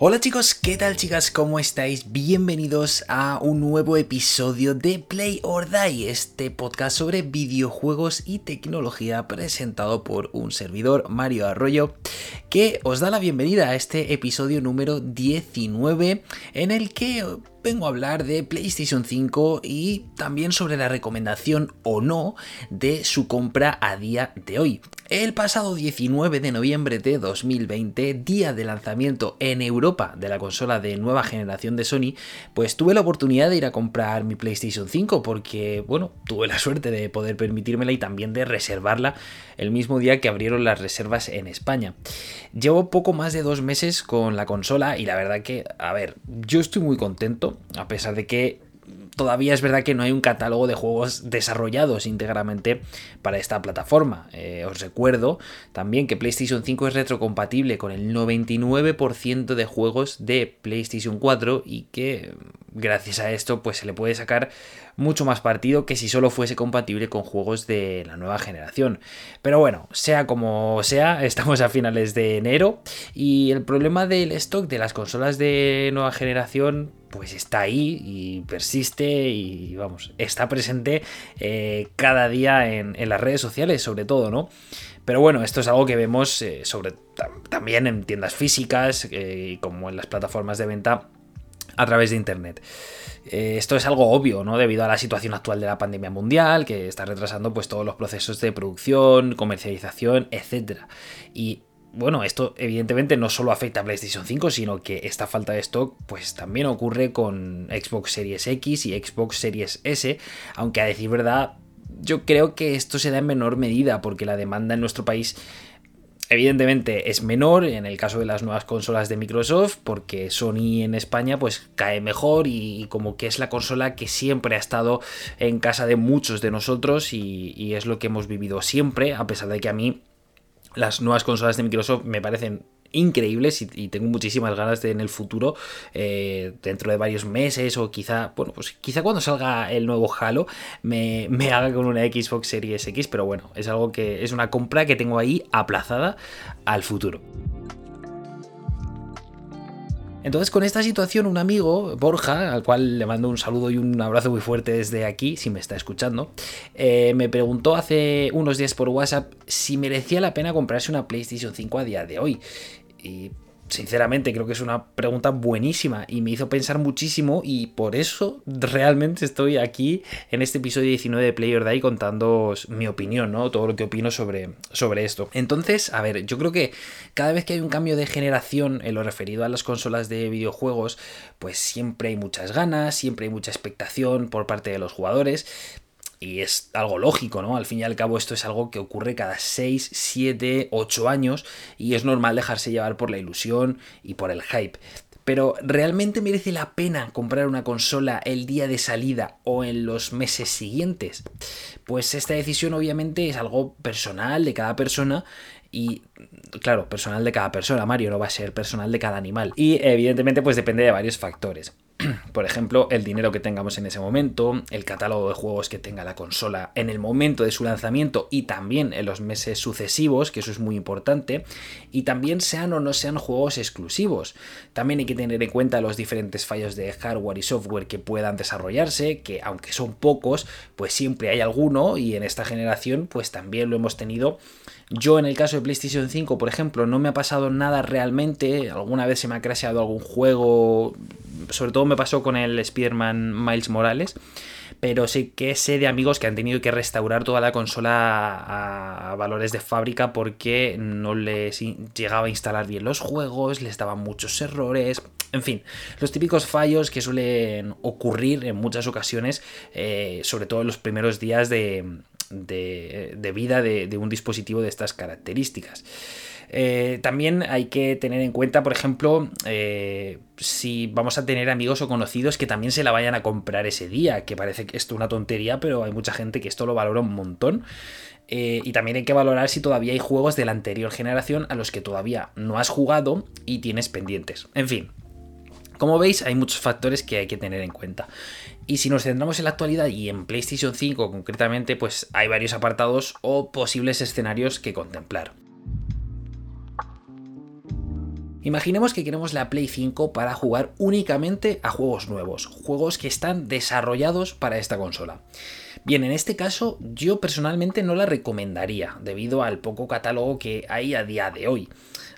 [0.00, 1.32] Hola chicos, ¿qué tal chicas?
[1.32, 2.12] ¿Cómo estáis?
[2.12, 9.26] Bienvenidos a un nuevo episodio de Play or Die, este podcast sobre videojuegos y tecnología
[9.26, 11.96] presentado por un servidor, Mario Arroyo,
[12.48, 16.22] que os da la bienvenida a este episodio número 19
[16.54, 17.24] en el que
[17.68, 22.34] vengo a hablar de PlayStation 5 y también sobre la recomendación o no
[22.70, 24.80] de su compra a día de hoy.
[25.10, 30.80] El pasado 19 de noviembre de 2020, día de lanzamiento en Europa de la consola
[30.80, 32.14] de nueva generación de Sony,
[32.52, 36.58] pues tuve la oportunidad de ir a comprar mi PlayStation 5 porque, bueno, tuve la
[36.58, 39.14] suerte de poder permitírmela y también de reservarla
[39.56, 41.94] el mismo día que abrieron las reservas en España.
[42.52, 46.16] Llevo poco más de dos meses con la consola y la verdad que, a ver,
[46.26, 48.60] yo estoy muy contento, a pesar de que
[49.16, 52.80] todavía es verdad que no hay un catálogo de juegos desarrollados íntegramente
[53.22, 54.28] para esta plataforma.
[54.32, 55.38] Eh, os recuerdo
[55.72, 61.82] también que PlayStation 5 es retrocompatible con el 99% de juegos de PlayStation 4 y
[61.90, 62.34] que
[62.78, 64.50] gracias a esto pues se le puede sacar
[64.96, 68.98] mucho más partido que si solo fuese compatible con juegos de la nueva generación.
[69.42, 72.82] Pero bueno, sea como sea, estamos a finales de enero
[73.14, 78.40] y el problema del stock de las consolas de nueva generación pues está ahí y
[78.42, 81.02] persiste y vamos, está presente
[81.40, 84.50] eh, cada día en, las redes sociales sobre todo, ¿no?
[85.04, 86.92] Pero bueno, esto es algo que vemos eh, sobre,
[87.48, 91.08] también en tiendas físicas eh, como en las plataformas de venta
[91.78, 92.60] a través de Internet.
[93.24, 94.58] esto es algo obvio, ¿no?
[94.58, 97.94] Debido a la situación actual de la pandemia mundial, que está retrasando pues todos los
[97.94, 100.80] procesos de producción, comercialización, etc.
[101.32, 101.62] Y
[101.92, 105.96] bueno, esto evidentemente no solo afecta a PlayStation 5, sino que esta falta de stock
[106.06, 110.18] pues también ocurre con Xbox Series X y Xbox Series S,
[110.54, 111.54] aunque a decir verdad,
[112.00, 115.36] yo creo que esto se da en menor medida porque la demanda en nuestro país
[116.28, 120.94] evidentemente es menor en el caso de las nuevas consolas de Microsoft porque Sony en
[120.94, 125.00] España pues cae mejor y, como que es la consola que siempre ha estado
[125.38, 129.26] en casa de muchos de nosotros y, y es lo que hemos vivido siempre a
[129.26, 130.02] pesar de que a mí
[130.74, 132.62] las nuevas consolas de Microsoft me parecen
[132.92, 135.54] increíbles y, tengo muchísimas ganas de en el futuro,
[135.94, 140.46] eh, dentro de varios meses o quizá, bueno, pues quizá cuando salga el nuevo Halo
[140.82, 144.86] me, haga con una Xbox Series X, pero bueno, es algo que es una compra
[144.86, 146.16] que tengo ahí aplazada
[146.64, 147.20] al futuro.
[150.24, 153.98] Entonces, con esta situación, un amigo, Borja, al cual le mando un saludo y un
[154.00, 156.32] abrazo muy fuerte desde aquí, si me está escuchando,
[156.74, 161.54] eh, me preguntó hace unos días por WhatsApp si merecía la pena comprarse una PlayStation
[161.54, 162.40] 5 a día de hoy.
[162.98, 163.32] Y
[163.68, 168.42] sinceramente creo que es una pregunta buenísima y me hizo pensar muchísimo y por eso
[168.46, 173.50] realmente estoy aquí en este episodio 19 de Player Day contándoos mi opinión, ¿no?
[173.50, 175.28] Todo lo que opino sobre, sobre esto.
[175.32, 176.72] Entonces, a ver, yo creo que
[177.14, 180.28] cada vez que hay un cambio de generación en lo referido a las consolas de
[180.30, 180.98] videojuegos,
[181.38, 185.46] pues siempre hay muchas ganas, siempre hay mucha expectación por parte de los jugadores
[186.20, 187.56] y es algo lógico, ¿no?
[187.56, 191.44] Al fin y al cabo esto es algo que ocurre cada 6, 7, 8 años
[191.76, 194.78] y es normal dejarse llevar por la ilusión y por el hype.
[195.24, 200.14] Pero ¿realmente merece la pena comprar una consola el día de salida o en los
[200.14, 201.22] meses siguientes?
[201.84, 205.24] Pues esta decisión obviamente es algo personal de cada persona
[205.70, 206.02] y
[206.62, 209.52] claro, personal de cada persona, Mario, no va a ser personal de cada animal.
[209.54, 211.74] Y evidentemente pues depende de varios factores.
[212.32, 216.04] por ejemplo, el dinero que tengamos en ese momento, el catálogo de juegos que tenga
[216.04, 220.40] la consola en el momento de su lanzamiento y también en los meses sucesivos, que
[220.40, 221.44] eso es muy importante,
[221.90, 224.36] y también sean o no sean juegos exclusivos.
[224.72, 228.36] También hay que tener en cuenta los diferentes fallos de hardware y software que puedan
[228.36, 233.70] desarrollarse, que aunque son pocos, pues siempre hay alguno y en esta generación pues también
[233.70, 234.38] lo hemos tenido.
[234.90, 238.70] Yo en el caso de PlayStation 5, por ejemplo, no me ha pasado nada realmente,
[238.70, 240.94] alguna vez se me ha crasheado algún juego
[241.50, 244.14] sobre todo me pasó con el Spider-Man Miles Morales,
[244.80, 249.16] pero sí que sé de amigos que han tenido que restaurar toda la consola a
[249.16, 251.60] valores de fábrica porque no les
[251.94, 255.02] llegaba a instalar bien los juegos, les daban muchos errores,
[255.32, 255.62] en fin,
[256.00, 259.42] los típicos fallos que suelen ocurrir en muchas ocasiones,
[259.74, 261.84] eh, sobre todo en los primeros días de,
[262.30, 265.84] vida de un dispositivo de estas características.
[266.50, 271.82] Eh, también hay que tener en cuenta, por ejemplo, eh, si vamos a tener amigos
[271.82, 274.94] o conocidos que también se la vayan a comprar ese día, que parece que esto
[274.94, 277.64] es una tontería, pero hay mucha gente que esto lo valora un montón.
[278.30, 281.54] Eh, y también hay que valorar si todavía hay juegos de la anterior generación a
[281.54, 284.48] los que todavía no has jugado y tienes pendientes.
[284.54, 284.90] En fin,
[285.78, 288.08] como veis, hay muchos factores que hay que tener en cuenta.
[288.66, 292.52] Y si nos centramos en la actualidad y en PlayStation 5 concretamente, pues hay varios
[292.52, 295.32] apartados o posibles escenarios que contemplar.
[298.42, 303.48] Imaginemos que queremos la Play 5 para jugar únicamente a juegos nuevos, juegos que están
[303.48, 305.22] desarrollados para esta consola.
[305.84, 310.94] Bien, en este caso yo personalmente no la recomendaría debido al poco catálogo que hay
[310.94, 311.68] a día de hoy.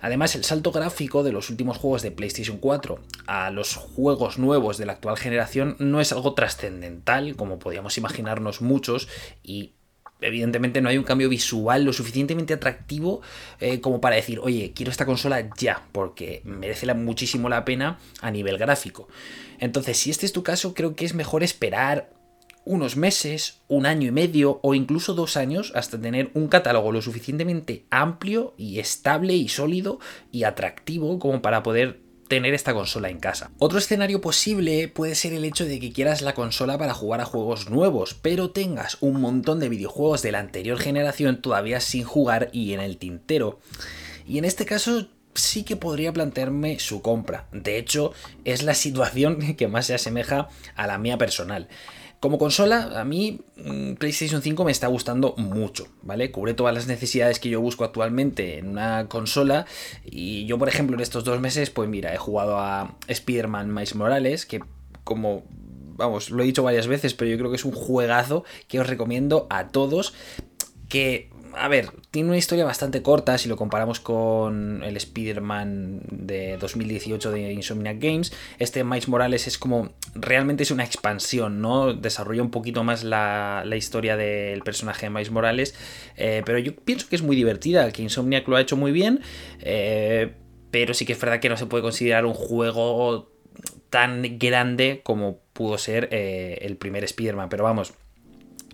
[0.02, 4.78] Además, el salto gráfico de los últimos juegos de PlayStation 4 a los juegos nuevos
[4.78, 9.08] de la actual generación no es algo trascendental, como podíamos imaginarnos muchos,
[9.42, 9.74] y
[10.20, 13.20] evidentemente no hay un cambio visual lo suficientemente atractivo
[13.60, 18.30] eh, como para decir, oye, quiero esta consola ya, porque merece muchísimo la pena a
[18.30, 19.08] nivel gráfico.
[19.58, 22.10] Entonces, si este es tu caso, creo que es mejor esperar
[22.64, 27.02] unos meses, un año y medio o incluso dos años hasta tener un catálogo lo
[27.02, 29.98] suficientemente amplio y estable y sólido
[30.30, 33.50] y atractivo como para poder tener esta consola en casa.
[33.58, 37.24] Otro escenario posible puede ser el hecho de que quieras la consola para jugar a
[37.24, 42.48] juegos nuevos, pero tengas un montón de videojuegos de la anterior generación todavía sin jugar
[42.52, 43.58] y en el tintero.
[44.28, 47.48] Y en este caso sí que podría plantearme su compra.
[47.50, 48.12] De hecho,
[48.44, 51.66] es la situación que más se asemeja a la mía personal.
[52.20, 56.30] Como consola, a mí mm, PlayStation 5 me está gustando mucho, ¿vale?
[56.30, 59.64] Cubre todas las necesidades que yo busco actualmente en una consola.
[60.04, 63.94] Y yo, por ejemplo, en estos dos meses, pues mira, he jugado a Spider-Man Miles
[63.94, 64.60] Morales, que
[65.02, 65.44] como
[65.96, 68.86] vamos, lo he dicho varias veces, pero yo creo que es un juegazo que os
[68.86, 70.12] recomiendo a todos.
[70.90, 76.56] Que a ver, tiene una historia bastante corta si lo comparamos con el Spider-Man de
[76.58, 78.32] 2018 de Insomniac Games.
[78.58, 81.92] Este Miles Morales es como, realmente es una expansión, ¿no?
[81.94, 85.74] Desarrolla un poquito más la, historia del personaje de Miles Morales,
[86.16, 89.20] eh, pero yo pienso que es muy divertida, que Insomniac lo ha hecho muy bien,
[89.60, 90.34] eh,
[90.70, 93.30] pero sí que es verdad que no se puede considerar un juego
[93.90, 97.92] tan grande como pudo ser eh, el primer Spider-Man, pero vamos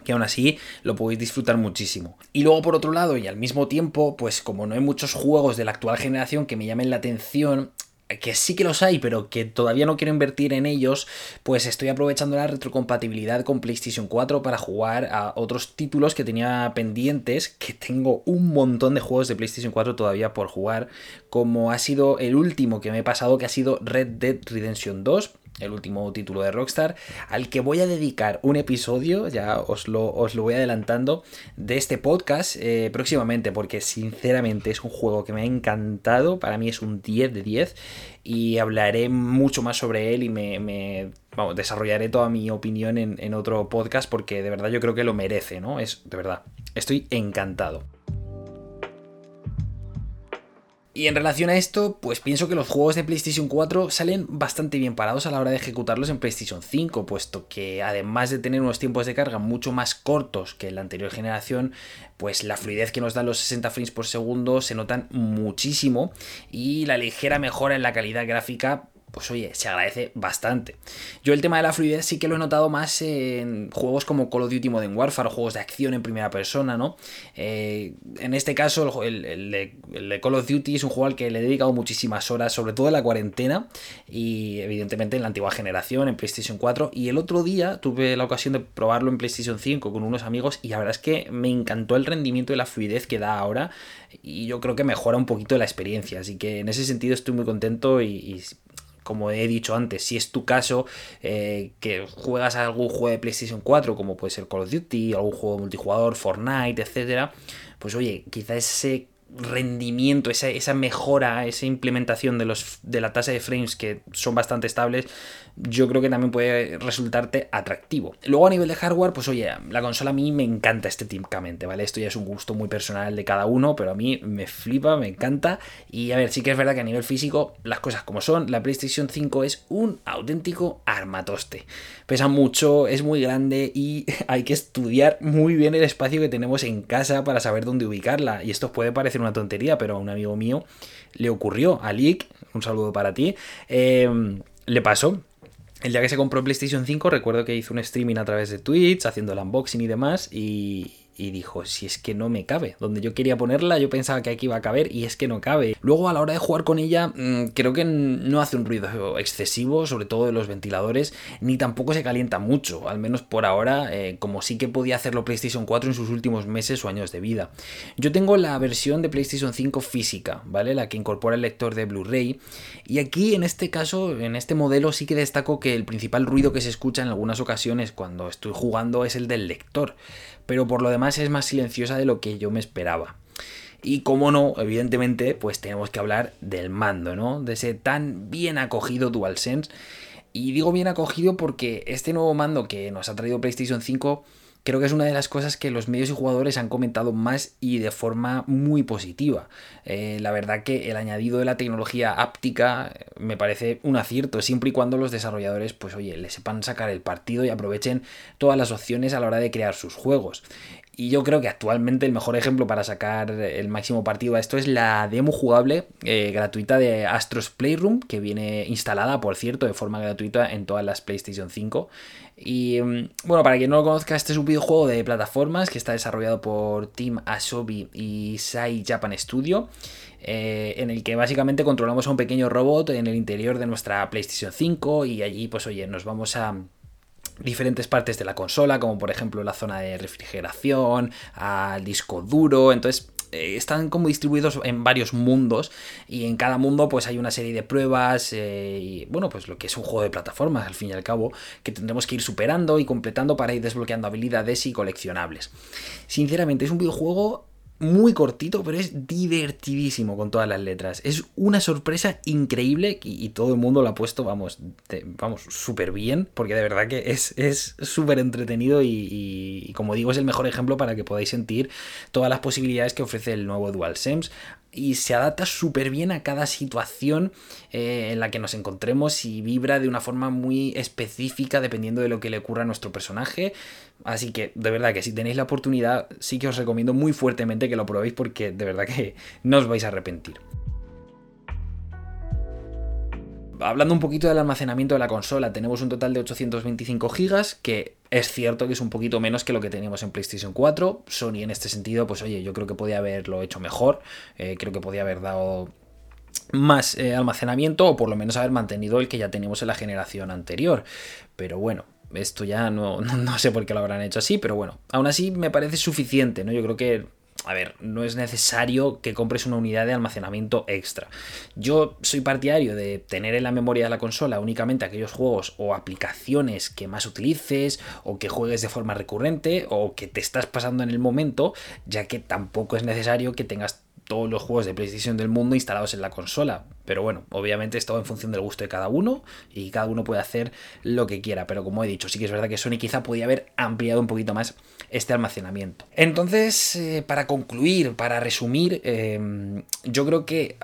[0.06, 2.16] que aún así lo podéis disfrutar muchísimo.
[2.32, 5.58] Y luego por otro lado y al mismo tiempo, pues como no hay muchos juegos
[5.58, 7.72] de la actual generación que me llamen la atención,
[8.08, 11.08] que sí que los hay, pero que todavía no quiero invertir en ellos,
[11.42, 16.72] pues estoy aprovechando la retrocompatibilidad con PlayStation 4 para jugar a otros títulos que tenía
[16.74, 20.88] pendientes, que tengo un montón de juegos de PlayStation 4 todavía por jugar,
[21.30, 25.02] como ha sido el último que me he pasado, que ha sido Red Dead Redemption
[25.02, 26.96] 2 el último título de Rockstar,
[27.28, 31.22] al que voy a dedicar un episodio, ya os lo, os lo voy adelantando,
[31.56, 36.58] de este podcast eh, próximamente, porque sinceramente es un juego que me ha encantado, para
[36.58, 37.76] mí es un 10 de 10,
[38.22, 41.10] y hablaré mucho más sobre él y me,
[41.54, 45.14] desarrollaré toda mi opinión en, en otro podcast, porque de verdad yo creo que lo
[45.14, 45.80] merece, ¿no?
[45.80, 46.42] Es de verdad,
[46.74, 47.84] estoy encantado.
[50.96, 54.78] Y en relación a esto, pues pienso que los juegos de PlayStation 4 salen bastante
[54.78, 58.62] bien parados a la hora de ejecutarlos en PlayStation 5, puesto que además de tener
[58.62, 61.74] unos tiempos de carga mucho más cortos que en la anterior generación,
[62.16, 66.12] pues la fluidez que nos dan los 60 frames por segundo se notan muchísimo
[66.50, 70.76] y la ligera mejora en la calidad gráfica pues oye, se agradece bastante.
[71.24, 74.28] Yo el tema de la fluidez sí que lo he notado más en juegos como
[74.28, 76.98] Call of Duty Modern Warfare juegos de acción en primera persona, ¿no?
[77.34, 81.38] Eh, en este caso, el, de, Call of Duty es un juego al que le
[81.38, 83.68] he dedicado muchísimas horas, sobre todo en la cuarentena
[84.06, 86.90] y evidentemente en la antigua generación, en PlayStation 4.
[86.92, 90.58] Y el otro día tuve la ocasión de probarlo en PlayStation 5 con unos amigos
[90.60, 93.70] y la verdad es que me encantó el rendimiento y la fluidez que da ahora
[94.22, 96.20] y yo creo que mejora un poquito la experiencia.
[96.20, 98.42] Así que en ese sentido estoy muy contento y
[99.06, 100.84] como he dicho antes, si es tu caso,
[101.22, 105.14] eh, que juegas a algún juego de PlayStation 4, como puede ser Call of Duty,
[105.14, 107.32] algún juego multijugador, Fortnite, etcétera,
[107.78, 113.32] pues oye, quizá ese rendimiento, esa, esa, mejora, esa implementación de, los, de la tasa
[113.32, 115.06] de frames que son bastante estables,
[115.56, 118.14] yo creo que también puede resultarte atractivo.
[118.24, 121.82] Luego a nivel de hardware, pues oye, la consola a mí me encanta estéticamente, ¿vale?
[121.82, 124.96] Esto ya es un gusto muy personal de cada uno, pero a mí me flipa,
[124.96, 125.58] me encanta.
[125.90, 128.50] Y a ver, sí que es verdad que a nivel físico, las cosas como son,
[128.50, 131.64] la PlayStation 5 es un auténtico armatoste.
[132.06, 136.64] Pesa mucho, es muy grande y hay que estudiar muy bien el espacio que tenemos
[136.64, 138.44] en casa para saber dónde ubicarla.
[138.44, 140.64] Y esto puede parecer una tontería, pero a un amigo mío
[141.14, 143.34] le ocurrió, a Lick, un saludo para ti,
[143.68, 144.08] eh,
[144.66, 145.22] le pasó.
[145.82, 148.58] El día que se compró PlayStation 5, recuerdo que hizo un streaming a través de
[148.58, 152.76] Twitch, haciendo el unboxing y demás, y, y dijo, si es que no me cabe.
[152.78, 155.40] Donde yo quería ponerla, yo pensaba que aquí iba a caber y es que no
[155.40, 155.76] cabe.
[155.80, 159.18] Luego a la hora de jugar con ella, mm, creo que no hace un ruido
[159.18, 163.94] excesivo, sobre todo de los ventiladores, ni tampoco se calienta mucho, al menos por ahora,
[163.94, 167.20] eh, como sí que podía hacerlo PlayStation 4 en sus últimos meses o años de
[167.20, 167.50] vida.
[167.96, 170.74] Yo tengo la versión de PlayStation 5 física, ¿vale?
[170.74, 172.40] La que incorpora el lector de Blu-ray.
[172.86, 176.52] Y aquí, en este caso, en este modelo, sí que destaco que el principal ruido
[176.52, 179.94] que se escucha en algunas ocasiones cuando estoy jugando es el del lector
[180.46, 183.16] pero por lo demás es más silenciosa de lo que yo me esperaba.
[183.82, 187.42] Y como no, evidentemente, pues tenemos que hablar del mando, ¿no?
[187.42, 189.70] De ese tan bien acogido DualSense.
[190.32, 194.24] Y digo bien acogido porque este nuevo mando que nos ha traído PlayStation 5
[194.66, 197.54] creo que es una de las cosas que los medios y jugadores han comentado más
[197.60, 199.48] y de forma muy positiva.
[199.84, 204.42] Eh, la verdad que el añadido de la tecnología áptica eh, me parece un acierto,
[204.42, 208.02] siempre y cuando los desarrolladores, pues oye, le sepan sacar el partido y aprovechen
[208.38, 210.42] todas las opciones a la hora de crear sus juegos.
[210.98, 214.56] Y yo creo que actualmente el mejor ejemplo para sacar el máximo partido a esto
[214.56, 219.74] es la demo jugable eh, gratuita de Astros Playroom, que viene instalada, por cierto, de
[219.74, 221.90] forma gratuita en todas las PlayStation 5.
[222.38, 225.76] Y mm, bueno, para quien no lo conozca, este es un videojuego de plataformas que
[225.76, 229.68] está desarrollado por Team Asobi y Sai Japan Studio.
[230.22, 234.08] Eh, en el que básicamente controlamos a un pequeño robot en el interior de nuestra
[234.08, 236.56] PlayStation 5 y allí pues oye, nos vamos a,
[237.38, 242.72] diferentes partes de la consola, como por ejemplo la zona de refrigeración, al disco duro,
[242.72, 245.72] entonces eh, están como distribuidos en varios mundos
[246.08, 249.58] y en cada mundo pues hay una serie de pruebas eh, y bueno pues lo
[249.58, 252.22] que es un juego de plataformas al fin y al cabo que tendremos que ir
[252.22, 255.50] superando y completando para ir desbloqueando habilidades y coleccionables.
[256.06, 257.45] Sinceramente es un videojuego
[257.78, 261.00] muy cortito, pero es divertidísimo con todas las letras.
[261.04, 264.58] Es una sorpresa increíble y, todo el mundo lo ha puesto, vamos,
[265.18, 270.24] vamos, súper bien, porque de verdad que es súper entretenido y, como digo, es el
[270.24, 271.68] mejor ejemplo para que podáis sentir
[272.12, 274.30] todas las posibilidades que ofrece el nuevo DualSense
[274.76, 277.32] y se adapta súper bien a cada situación
[277.72, 282.08] eh, en la que nos encontremos y vibra de una forma muy específica dependiendo de
[282.08, 283.52] lo que le ocurra a nuestro personaje.
[284.04, 287.68] Así que de verdad que si tenéis la oportunidad sí que os recomiendo muy fuertemente
[287.68, 290.34] que lo probéis porque de verdad que no os vais a arrepentir
[293.60, 297.96] hablando un poquito del almacenamiento de la consola, tenemos un total de 825 GB, que
[298.10, 301.04] es cierto que es un poquito menos que lo que teníamos en PlayStation 4.
[301.06, 304.00] Sony en este sentido, pues oye, yo creo que podía haberlo hecho mejor,
[304.38, 305.70] eh, creo que podía haber dado
[306.52, 309.74] más eh, almacenamiento o por lo menos haber mantenido el que ya teníamos en la
[309.74, 310.84] generación anterior.
[311.36, 311.84] Pero bueno,
[312.14, 315.30] esto ya no, no, sé por qué lo habrán hecho así, pero bueno, aún así
[315.30, 316.52] me parece suficiente, ¿no?
[316.52, 317.06] Yo creo que
[317.44, 321.08] a ver, no es necesario que compres una unidad de almacenamiento extra.
[321.54, 325.74] Yo soy partidario de tener en la memoria de la consola únicamente aquellos juegos o
[325.74, 330.82] aplicaciones que más utilices o que juegues de forma recurrente o que te estás pasando
[330.82, 331.54] en el momento,
[331.86, 335.94] ya que tampoco es necesario que tengas todos los juegos de PlayStation del mundo instalados
[335.94, 336.64] en la consola.
[336.84, 340.20] Pero bueno, obviamente esto en función del gusto de cada uno y cada uno puede
[340.20, 341.46] hacer lo que quiera.
[341.46, 344.06] Pero como he dicho, sí que es verdad que Sony quizá podía haber ampliado un
[344.06, 344.54] poquito más
[344.90, 345.84] este almacenamiento.
[345.92, 350.56] Entonces, eh, para concluir, para resumir, eh, yo creo que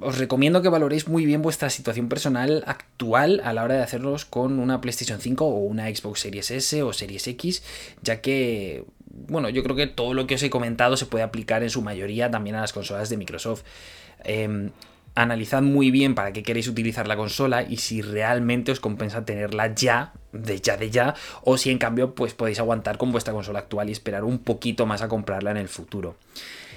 [0.00, 4.24] os recomiendo que valoréis muy bien vuestra situación personal actual a la hora de hacerlos
[4.24, 7.62] con una PlayStation 5 o una Xbox Series S o Series X,
[8.02, 8.84] ya que
[9.26, 11.82] bueno, yo creo que todo lo que os he comentado se puede aplicar en su
[11.82, 13.62] mayoría también a las consolas de Microsoft.
[14.24, 14.70] Em,
[15.14, 19.74] analizad muy bien para qué queréis utilizar la consola y si realmente os compensa tenerla
[19.74, 23.60] ya, de ya de ya, o si en cambio pues podéis aguantar con vuestra consola
[23.60, 26.16] actual y esperar un poquito más a comprarla en el futuro.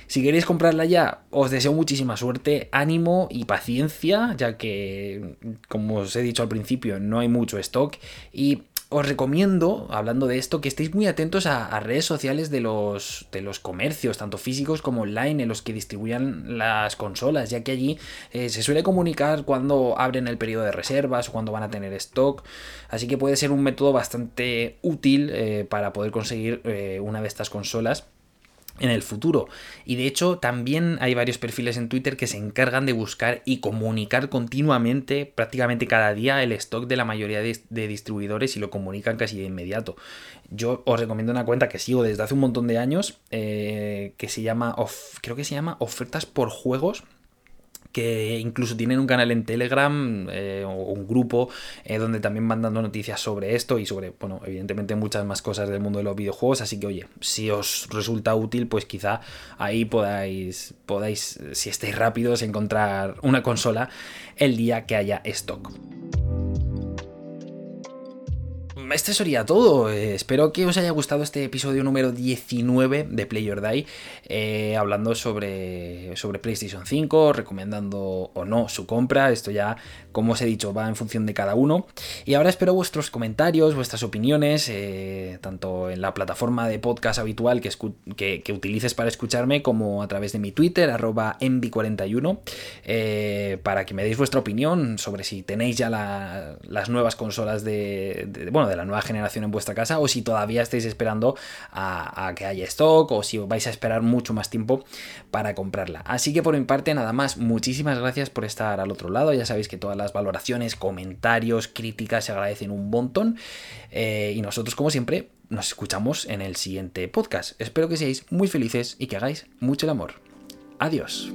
[0.08, 5.38] Si queréis comprarla ya, os deseo muchísima suerte, ánimo y paciencia, ya que,
[5.70, 7.96] como os he dicho al principio, no hay mucho stock
[8.34, 13.26] y os recomiendo, hablando de esto, que estéis muy atentos a, redes sociales de los,
[13.32, 17.72] de los comercios, tanto físicos como online, en los que distribuyan las consolas, ya que
[17.72, 17.98] allí
[18.34, 21.94] eh, se suele comunicar cuando abren el periodo de reservas o cuando van a tener
[21.94, 22.44] stock.
[22.90, 27.30] Así que puede ser un método bastante útil eh, para poder conseguir eh, una de
[27.30, 28.08] estas consolas
[28.80, 29.48] en el futuro.
[29.86, 33.60] Y de hecho también hay varios perfiles en Twitter que se encargan de buscar y
[33.60, 39.18] comunicar continuamente, prácticamente cada día, el stock de la mayoría de, distribuidores y lo comunican
[39.18, 39.96] casi de inmediato.
[40.50, 44.30] Yo os recomiendo una cuenta que sigo desde hace un montón de años, eh, que
[44.30, 44.76] se llama,
[45.22, 47.04] creo que se llama Ofertas por Juegos
[47.92, 51.50] que incluso tienen un canal en Telegram eh, o un grupo
[51.84, 55.70] eh, donde también van dando noticias sobre esto y sobre, bueno, evidentemente muchas más cosas
[55.70, 56.62] del mundo de los videojuegos.
[56.62, 59.22] Así que, oye, si os resulta útil, pues quizá
[59.58, 63.90] ahí podáis, podáis si estáis rápidos, encontrar una consola
[64.38, 65.72] el día que haya stock
[68.94, 69.90] este sería todo.
[69.90, 73.86] Eh, espero que os haya gustado este episodio número 19 de Play or Die,
[74.28, 79.32] eh, hablando sobre, sobre PlayStation 5, recomendando o no su compra.
[79.32, 79.78] Esto ya,
[80.12, 81.88] como os he dicho, va en función de cada uno.
[82.26, 87.62] Y ahora espero vuestros comentarios, vuestras opiniones, eh, tanto en la plataforma de podcast habitual
[87.62, 92.40] que, que, utilices para escucharme, como a través de mi Twitter, arroba envy41,
[93.64, 98.68] para que me deis vuestra opinión sobre si tenéis ya las nuevas consolas de, bueno,
[98.68, 101.36] de la nueva generación en vuestra casa o si todavía estáis esperando
[101.72, 104.84] a, que haya stock o si vais a esperar mucho más tiempo
[105.32, 106.02] para comprarla.
[106.02, 109.46] Así que por mi parte nada más, muchísimas gracias por estar al otro lado, ya
[109.46, 113.38] sabéis que todas las valoraciones, comentarios, críticas se agradecen un montón
[113.92, 117.60] eh, y nosotros como siempre nos escuchamos en el siguiente podcast.
[117.60, 120.14] Espero que seáis muy felices y que hagáis mucho el amor.
[120.80, 121.32] Adiós.